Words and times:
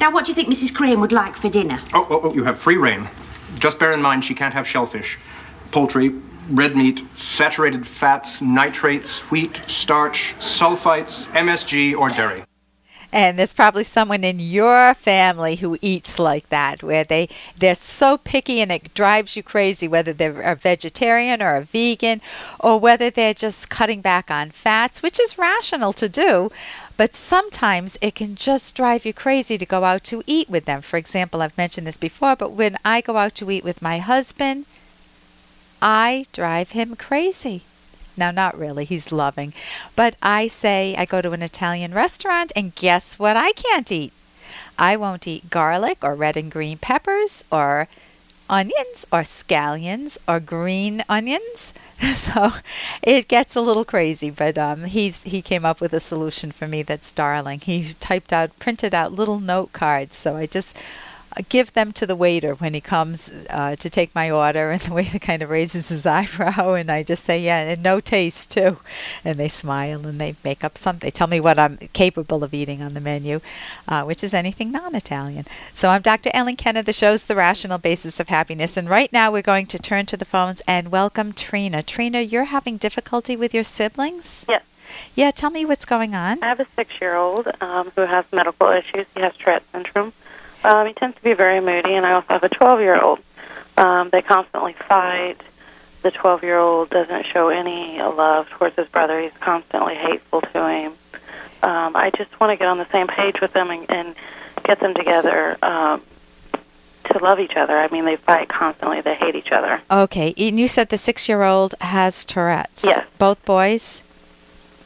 Now, 0.00 0.12
what 0.12 0.24
do 0.24 0.30
you 0.30 0.34
think 0.34 0.48
Mrs. 0.48 0.72
Crane 0.72 1.00
would 1.00 1.12
like 1.12 1.36
for 1.36 1.48
dinner? 1.48 1.80
Oh, 1.92 2.06
oh, 2.08 2.20
oh, 2.24 2.34
you 2.34 2.44
have 2.44 2.58
free 2.58 2.76
rein. 2.76 3.08
Just 3.58 3.78
bear 3.78 3.92
in 3.92 4.00
mind 4.00 4.24
she 4.24 4.34
can't 4.34 4.54
have 4.54 4.66
shellfish, 4.66 5.18
poultry, 5.72 6.10
red 6.50 6.76
meat, 6.76 7.02
saturated 7.16 7.86
fats, 7.86 8.40
nitrates, 8.40 9.20
wheat, 9.30 9.60
starch, 9.66 10.34
sulfites, 10.38 11.26
MSG, 11.28 11.96
or 11.96 12.10
dairy. 12.10 12.44
And 13.10 13.38
there's 13.38 13.54
probably 13.54 13.84
someone 13.84 14.22
in 14.22 14.38
your 14.38 14.92
family 14.92 15.56
who 15.56 15.78
eats 15.80 16.18
like 16.18 16.50
that, 16.50 16.82
where 16.82 17.04
they 17.04 17.30
they're 17.56 17.74
so 17.74 18.18
picky 18.18 18.60
and 18.60 18.70
it 18.70 18.92
drives 18.92 19.34
you 19.34 19.42
crazy, 19.42 19.88
whether 19.88 20.12
they're 20.12 20.42
a 20.42 20.54
vegetarian 20.54 21.42
or 21.42 21.56
a 21.56 21.62
vegan, 21.62 22.20
or 22.60 22.78
whether 22.78 23.08
they're 23.08 23.32
just 23.32 23.70
cutting 23.70 24.02
back 24.02 24.30
on 24.30 24.50
fats, 24.50 25.02
which 25.02 25.18
is 25.18 25.38
rational 25.38 25.94
to 25.94 26.08
do. 26.08 26.50
But 26.98 27.14
sometimes 27.14 27.96
it 28.00 28.16
can 28.16 28.34
just 28.34 28.74
drive 28.74 29.06
you 29.06 29.14
crazy 29.14 29.56
to 29.56 29.64
go 29.64 29.84
out 29.84 30.02
to 30.04 30.24
eat 30.26 30.50
with 30.50 30.64
them. 30.64 30.82
For 30.82 30.96
example, 30.96 31.40
I've 31.40 31.56
mentioned 31.56 31.86
this 31.86 31.96
before, 31.96 32.34
but 32.34 32.50
when 32.50 32.76
I 32.84 33.00
go 33.00 33.16
out 33.16 33.36
to 33.36 33.50
eat 33.52 33.62
with 33.62 33.80
my 33.80 34.00
husband, 34.00 34.66
I 35.80 36.26
drive 36.32 36.72
him 36.72 36.96
crazy. 36.96 37.62
Now, 38.16 38.32
not 38.32 38.58
really, 38.58 38.84
he's 38.84 39.12
loving. 39.12 39.54
But 39.94 40.16
I 40.20 40.48
say 40.48 40.96
I 40.98 41.04
go 41.04 41.22
to 41.22 41.30
an 41.30 41.42
Italian 41.42 41.94
restaurant, 41.94 42.50
and 42.56 42.74
guess 42.74 43.16
what 43.16 43.36
I 43.36 43.52
can't 43.52 43.92
eat? 43.92 44.12
I 44.76 44.96
won't 44.96 45.28
eat 45.28 45.50
garlic 45.50 45.98
or 46.02 46.16
red 46.16 46.36
and 46.36 46.50
green 46.50 46.78
peppers 46.78 47.44
or 47.52 47.86
onions 48.48 49.06
or 49.12 49.20
scallions 49.20 50.18
or 50.26 50.40
green 50.40 51.02
onions. 51.08 51.72
So 52.14 52.50
it 53.02 53.26
gets 53.26 53.56
a 53.56 53.60
little 53.60 53.84
crazy, 53.84 54.30
but 54.30 54.56
um, 54.56 54.84
he's 54.84 55.24
he 55.24 55.42
came 55.42 55.64
up 55.64 55.80
with 55.80 55.92
a 55.92 55.98
solution 55.98 56.52
for 56.52 56.68
me 56.68 56.84
that's 56.84 57.10
darling. 57.10 57.58
He 57.58 57.94
typed 57.98 58.32
out, 58.32 58.56
printed 58.60 58.94
out 58.94 59.10
little 59.10 59.40
note 59.40 59.72
cards. 59.72 60.14
So 60.14 60.36
I 60.36 60.46
just 60.46 60.76
give 61.48 61.72
them 61.72 61.92
to 61.92 62.06
the 62.06 62.16
waiter 62.16 62.54
when 62.54 62.74
he 62.74 62.80
comes 62.80 63.30
uh, 63.50 63.76
to 63.76 63.90
take 63.90 64.14
my 64.14 64.30
order, 64.30 64.70
and 64.70 64.80
the 64.80 64.94
waiter 64.94 65.18
kind 65.18 65.42
of 65.42 65.50
raises 65.50 65.88
his 65.88 66.06
eyebrow, 66.18 66.74
and 66.74 66.90
I 66.90 67.02
just 67.02 67.24
say, 67.24 67.38
"Yeah, 67.40 67.60
and 67.60 67.82
no 67.82 68.00
taste 68.00 68.50
too," 68.50 68.78
and 69.24 69.38
they 69.38 69.48
smile 69.48 70.06
and 70.06 70.20
they 70.20 70.34
make 70.44 70.64
up 70.64 70.78
some. 70.78 70.98
They 70.98 71.10
tell 71.10 71.26
me 71.26 71.40
what 71.40 71.58
I'm 71.58 71.76
capable 71.92 72.44
of 72.44 72.54
eating 72.54 72.82
on 72.82 72.94
the 72.94 73.00
menu, 73.00 73.40
uh, 73.86 74.04
which 74.04 74.24
is 74.24 74.34
anything 74.34 74.70
non-Italian. 74.72 75.46
So 75.74 75.90
I'm 75.90 76.02
Dr. 76.02 76.30
Ellen 76.34 76.56
Kenner. 76.56 76.82
The 76.82 76.92
show's 76.92 77.26
The 77.26 77.36
Rational 77.36 77.78
Basis 77.78 78.20
of 78.20 78.28
Happiness, 78.28 78.76
and 78.76 78.88
right 78.88 79.12
now 79.12 79.30
we're 79.30 79.42
going 79.42 79.66
to 79.66 79.78
turn 79.78 80.06
to 80.06 80.16
the 80.16 80.24
phones 80.24 80.62
and 80.66 80.90
welcome 80.90 81.32
Trina. 81.32 81.82
Trina, 81.82 82.20
you're 82.20 82.44
having 82.44 82.76
difficulty 82.76 83.36
with 83.36 83.54
your 83.54 83.64
siblings. 83.64 84.44
Yes. 84.48 84.64
Yeah, 85.14 85.30
tell 85.30 85.50
me 85.50 85.64
what's 85.64 85.84
going 85.84 86.14
on. 86.14 86.42
I 86.42 86.46
have 86.46 86.60
a 86.60 86.66
six-year-old 86.74 87.48
um, 87.60 87.90
who 87.94 88.02
has 88.02 88.24
medical 88.32 88.68
issues. 88.68 89.06
He 89.14 89.20
has 89.20 89.36
Tourette 89.36 89.62
syndrome. 89.70 90.12
Um, 90.64 90.86
he 90.86 90.92
tends 90.92 91.16
to 91.16 91.22
be 91.22 91.34
very 91.34 91.60
moody, 91.60 91.94
and 91.94 92.04
I 92.04 92.12
also 92.12 92.28
have 92.28 92.44
a 92.44 92.48
12 92.48 92.80
year 92.80 93.00
old. 93.00 93.20
Um, 93.76 94.10
they 94.10 94.22
constantly 94.22 94.72
fight. 94.72 95.40
The 96.02 96.10
12 96.10 96.42
year 96.42 96.58
old 96.58 96.90
doesn't 96.90 97.26
show 97.26 97.48
any 97.48 97.98
love 98.00 98.48
towards 98.50 98.76
his 98.76 98.88
brother. 98.88 99.20
He's 99.20 99.32
constantly 99.40 99.94
hateful 99.94 100.40
to 100.40 100.68
him. 100.68 100.92
Um, 101.62 101.96
I 101.96 102.10
just 102.16 102.38
want 102.40 102.52
to 102.52 102.56
get 102.56 102.68
on 102.68 102.78
the 102.78 102.88
same 102.90 103.06
page 103.06 103.40
with 103.40 103.52
them 103.52 103.70
and, 103.70 103.90
and 103.90 104.14
get 104.62 104.80
them 104.80 104.94
together 104.94 105.56
um, 105.62 106.02
to 107.04 107.18
love 107.18 107.40
each 107.40 107.56
other. 107.56 107.76
I 107.76 107.88
mean, 107.88 108.04
they 108.04 108.16
fight 108.16 108.48
constantly, 108.48 109.00
they 109.00 109.14
hate 109.16 109.34
each 109.34 109.50
other. 109.50 109.80
Okay, 109.90 110.34
and 110.36 110.58
you 110.58 110.68
said 110.68 110.88
the 110.88 110.98
six 110.98 111.28
year 111.28 111.42
old 111.42 111.74
has 111.80 112.24
Tourette's. 112.24 112.84
Yes. 112.84 113.06
Both 113.18 113.44
boys? 113.44 114.02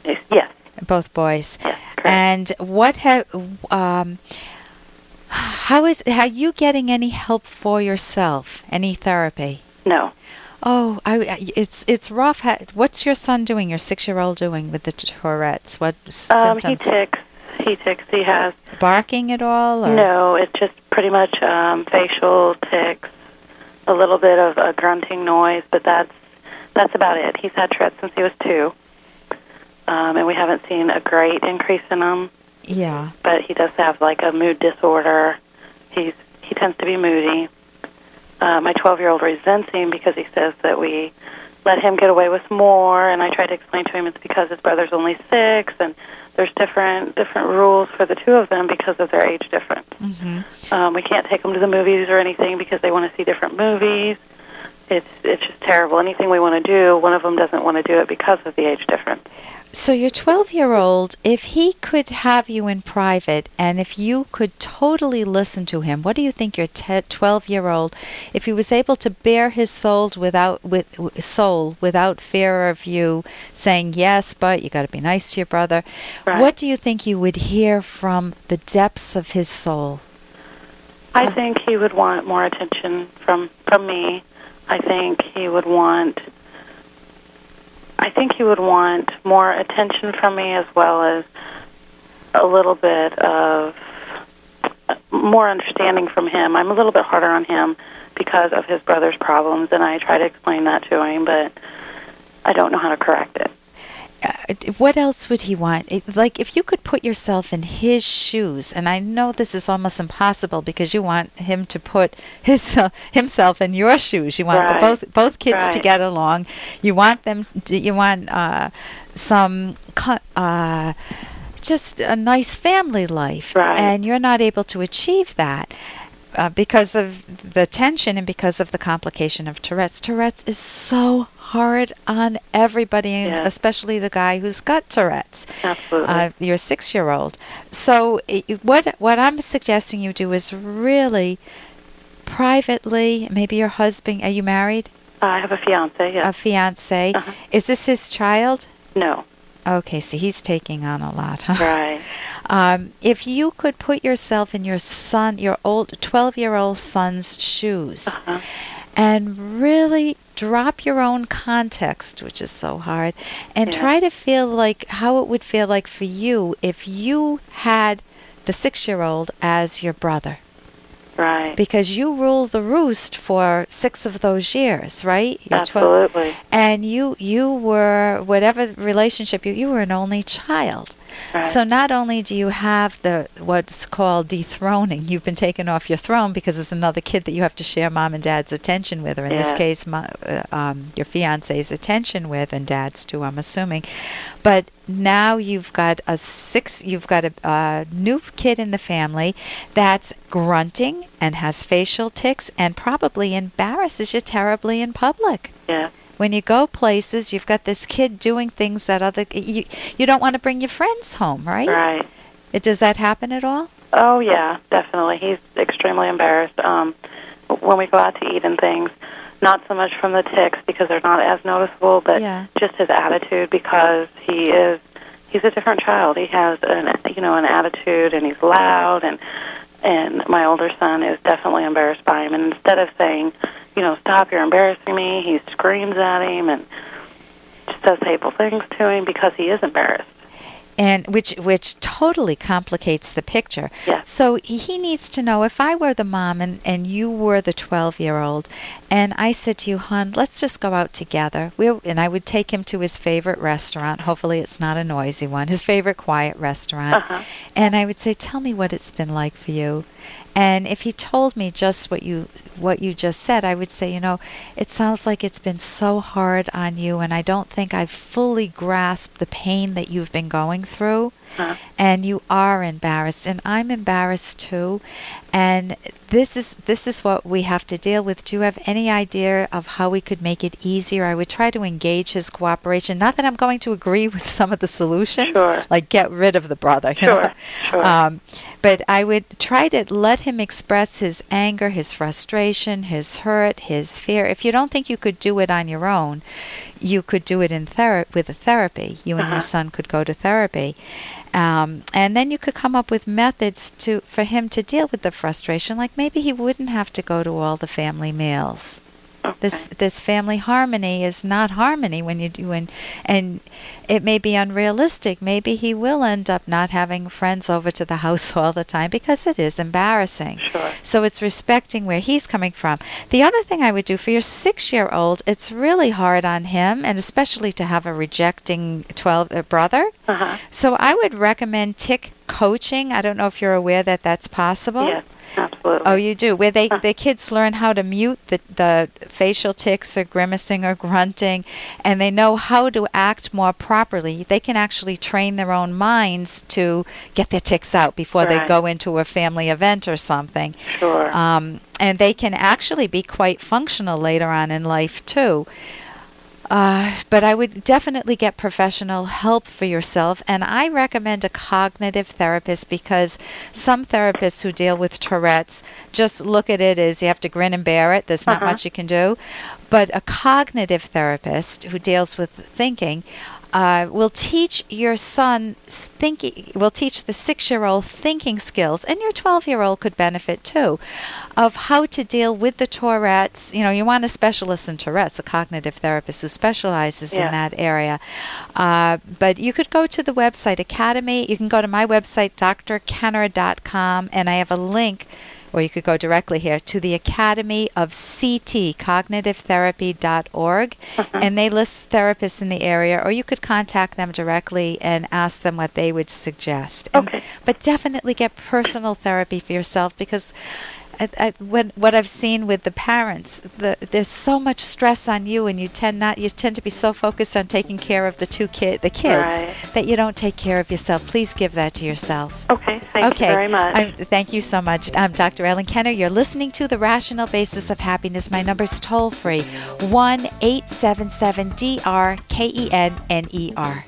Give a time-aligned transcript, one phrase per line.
[0.03, 0.49] Yes.
[0.85, 1.57] Both boys.
[1.63, 1.79] Yes.
[1.95, 2.07] Correct.
[2.07, 3.25] And what have.
[3.71, 4.17] Um,
[5.33, 8.63] how is are you getting any help for yourself?
[8.71, 9.61] Any therapy?
[9.85, 10.11] No.
[10.65, 12.41] Oh, I, it's it's rough.
[12.41, 13.69] Ha- What's your son doing?
[13.69, 15.79] Your six-year-old doing with the Tourette's?
[15.79, 15.95] What
[16.29, 16.81] Um, he symptoms?
[16.81, 17.19] tics.
[17.59, 18.05] He tics.
[18.09, 19.85] He has Barking at all?
[19.85, 19.93] Or?
[19.95, 23.09] No, it's just pretty much um, facial tics,
[23.87, 26.13] a little bit of a grunting noise, but that's
[26.73, 27.37] that's about it.
[27.37, 28.73] He's had Tourette's since he was two,
[29.87, 32.29] um, and we haven't seen a great increase in him.
[32.65, 33.11] Yeah.
[33.23, 35.37] But he does have like a mood disorder.
[35.91, 37.49] He's he tends to be moody.
[38.41, 41.13] Uh, my 12 year old resents him because he says that we
[41.65, 44.49] let him get away with more, and I try to explain to him it's because
[44.49, 45.95] his brother's only six, and
[46.35, 49.89] there's different different rules for the two of them because of their age difference.
[50.01, 50.73] Mm-hmm.
[50.73, 53.23] Um, we can't take them to the movies or anything because they want to see
[53.23, 54.17] different movies.
[54.89, 55.99] It's it's just terrible.
[55.99, 58.55] Anything we want to do, one of them doesn't want to do it because of
[58.55, 59.27] the age difference.
[59.75, 65.23] So your 12-year-old, if he could have you in private, and if you could totally
[65.23, 67.95] listen to him, what do you think your 12-year-old,
[68.35, 70.85] if he was able to bare his soul without with
[71.23, 73.23] soul without fear of you
[73.55, 75.83] saying yes, but you got to be nice to your brother,
[76.23, 76.39] Right.
[76.39, 80.01] what do you think you would hear from the depths of his soul?
[81.15, 84.23] I think he would want more attention from from me.
[84.67, 86.19] I think he would want
[87.99, 91.25] I think he would want more attention from me as well as
[92.33, 93.75] a little bit of
[95.11, 96.55] more understanding from him.
[96.55, 97.77] I'm a little bit harder on him
[98.15, 101.53] because of his brother's problems and I try to explain that to him, but
[102.43, 103.51] I don't know how to correct it.
[104.23, 105.91] Uh, what else would he want?
[105.91, 109.67] It, like, if you could put yourself in his shoes, and I know this is
[109.69, 114.39] almost impossible because you want him to put his uh, himself in your shoes.
[114.39, 116.45] You want the both both kids to get along.
[116.81, 117.45] You want them.
[117.65, 118.69] To, you want uh,
[119.13, 119.75] some.
[120.35, 120.93] Uh,
[121.61, 123.79] just a nice family life, Right.
[123.79, 125.73] and you're not able to achieve that.
[126.35, 130.01] Uh, because of the tension and because of the complication of Tourette's.
[130.01, 135.45] Tourette's is so hard on everybody, and especially the guy who's got Tourette's.
[135.63, 136.13] Absolutely.
[136.13, 137.37] Uh, your six-year-old.
[137.71, 141.37] So i what what I'm suggesting you do is really
[142.25, 143.27] privately.
[143.31, 144.23] Maybe your husband.
[144.23, 144.89] Are you married?
[145.21, 146.25] I have a fiance, yes.
[146.27, 147.13] A fiance.
[147.13, 147.31] Uh-huh.
[147.51, 148.67] Is this his child?
[148.95, 149.25] no.
[149.65, 151.55] Okay, so he's taking on a lot, huh?
[151.63, 152.01] Right.
[152.49, 157.41] Um, if you could put yourself in your son, your old 12 year old son's
[157.41, 158.39] shoes, Uh-huh.
[158.97, 163.13] and really drop your own context, which is so hard,
[163.55, 163.79] and Yeah.
[163.79, 168.01] try to feel like how it would feel like for you if you had
[168.45, 170.39] the six year old as your brother.
[171.17, 171.55] Right.
[171.55, 175.39] Because you ruled the roost for six of those years, right?
[175.49, 176.35] You're 12 Absolutely.
[176.51, 180.95] and you you were whatever relationship you you were an only child
[181.33, 181.43] Right.
[181.43, 185.97] So not only do you have the what's called dethroning, you've been taken off your
[185.97, 189.17] throne because there's another kid that you have to share mom and dad's attention with,
[189.19, 193.37] or in this case, mo- uh, um, your fiance's attention with, and dad's too, I'm
[193.37, 193.83] assuming.
[194.43, 199.35] But now you've got a six, you've got a, a new kid in the family
[199.73, 205.89] that's grunting and has facial tics and probably embarrasses you terribly in public yeah.
[206.17, 209.65] When you go places, you've got this kid doing things that other you
[209.97, 211.67] you don't want to bring your friends home, right?
[211.67, 212.07] Right.
[212.51, 213.69] It, does that happen at all?
[213.93, 215.17] Oh yeah, definitely.
[215.17, 216.93] He's extremely embarrassed um,
[217.59, 218.91] when we go out to eat and things.
[219.41, 222.45] Not so much from the tics because they're not as noticeable, but Yeah.
[222.57, 224.79] just his attitude because he is
[225.29, 226.15] he's a different child.
[226.17, 229.19] He has an you know an attitude and he's loud and
[229.83, 232.33] and my older son is definitely embarrassed by him.
[232.33, 233.33] And instead of saying,
[233.75, 236.65] you know, stop, you're embarrassing me, he screams at him and
[237.67, 240.09] just says hateful things to him because he is embarrassed.
[240.75, 243.69] And which which totally complicates the picture.
[243.85, 244.09] Yes.
[244.09, 247.41] So he he needs to know if I were the mom and, and you were
[247.41, 248.49] the 12 year old,
[248.89, 251.51] and I said to you, hon, let's just go out together.
[251.57, 254.01] We and I would take him to his favorite restaurant.
[254.01, 255.47] Hopefully, it's not a noisy one.
[255.47, 256.95] His favorite quiet restaurant.
[256.95, 257.21] Uh-huh.
[257.55, 259.83] And I would say, tell me what it's been like for you.
[260.35, 262.27] And if he told me just what you
[262.57, 264.19] what you just said, I would say, you know,
[264.55, 268.47] it sounds like it's been so hard on you, and I don't think I've fully
[268.47, 271.11] grasped the pain that you've been going through.
[271.37, 271.55] Uh-huh.
[271.77, 274.81] And you are embarrassed, and I'm embarrassed too.
[275.31, 275.75] And
[276.09, 278.23] this is this is what we have to deal with.
[278.23, 281.05] Do you have any idea of how we could make it easier?
[281.05, 282.99] I would try to engage his cooperation.
[282.99, 285.63] Not that I'm going to agree with some of the solutions, Sure.
[285.71, 286.89] like get rid of the brother.
[286.91, 287.31] You Sure, know?
[287.71, 287.83] sure.
[287.83, 288.21] Um,
[288.61, 293.97] but I would try to let him express his anger, his frustration, his hurt, his
[293.97, 294.25] fear.
[294.27, 296.21] If you don't think you could do it on your own,
[296.83, 298.97] you could do it in thera- with a therapy.
[299.05, 299.35] You and Uh-huh.
[299.35, 300.75] your son could go to therapy.
[301.33, 305.01] Um, and then you could come up with methods to for him to deal with
[305.01, 305.77] the frustration.
[305.77, 308.81] Like maybe he wouldn't have to go to all the family meals.
[309.39, 309.75] This Okay.
[309.77, 312.71] this family harmony is not harmony when you do and
[313.05, 313.39] and
[313.87, 315.21] it may be unrealistic.
[315.21, 318.89] Maybe he will end up not having friends over to the house all the time
[318.89, 320.37] because it is embarrassing.
[320.37, 320.71] Sure.
[320.81, 322.79] So it's respecting where he's coming from.
[323.09, 326.45] The other thing I would do for your six year old, it's really hard on
[326.45, 329.89] him, and especially to have a rejecting 12 uh, brother.
[330.07, 330.37] Uh-huh.
[330.51, 332.91] So I would recommend tic coaching.
[332.91, 334.87] I don't know if you're aware that that's possible.
[334.87, 335.03] Yes,
[335.37, 335.81] absolutely.
[335.85, 336.35] Oh, you do.
[336.35, 336.79] Where they Huh.
[336.81, 341.45] the kids learn how to mute the the facial tics or grimacing or grunting,
[341.83, 344.23] and they know how to act more properly.
[344.23, 348.65] They can actually train their own minds to get their tics out before they go
[348.65, 350.55] into a family event or something.
[350.77, 351.15] Sure.
[351.15, 355.45] Um, and they can actually be quite functional later on in life too.
[356.51, 362.07] Uh, but I would definitely get professional help for yourself, and I recommend a cognitive
[362.07, 363.17] therapist because
[363.51, 367.53] some therapists who deal with Tourette's just look at it as you have to grin
[367.53, 368.07] and bear it.
[368.07, 368.45] There's not Uh-huh.
[368.51, 369.17] much you can do.
[369.69, 373.03] But a cognitive therapist who deals with thinking
[373.53, 378.99] uh, will teach your son thinking, will teach the six year old thinking skills, and
[378.99, 380.79] your 12 year old could benefit too,
[381.37, 383.53] of how to deal with the Tourette's.
[383.53, 387.27] You know, you want a specialist in Tourette's, a cognitive therapist who specializes Yeah.
[387.27, 387.99] in that area.
[388.55, 391.29] Uh, but you could go to the website Academy.
[391.29, 395.07] You can go to my website, drkenner.com, and I have a link
[395.53, 401.19] or you could go directly here to the Academy of CT, cognitivetherapy.org, uh-huh.
[401.21, 405.41] and they list therapists in the area, or you could contact them directly and ask
[405.41, 406.89] them what they would suggest.
[406.93, 407.21] And- Okay.
[407.45, 410.33] but definitely get personal therapy for yourself because.
[410.99, 415.25] I, I, when, what I've seen with the parents, the, there's so much stress on
[415.25, 418.17] you, and you tend not you tend to be so focused on taking care of
[418.17, 419.55] the two kid the kids Right.
[419.73, 421.05] that you don't take care of yourself.
[421.07, 422.45] Please give that to yourself.
[422.49, 422.79] okay.
[422.93, 423.27] Thank okay.
[423.27, 423.75] you very much.
[423.75, 424.89] I'm, thank you so much.
[424.95, 425.45] I'm Dr.
[425.45, 425.89] Ellen Kenner.
[425.91, 428.29] You're listening to The Rational Basis of Happiness.
[428.31, 429.41] My number is toll free
[429.81, 433.85] 1 877 D R K E N N E R.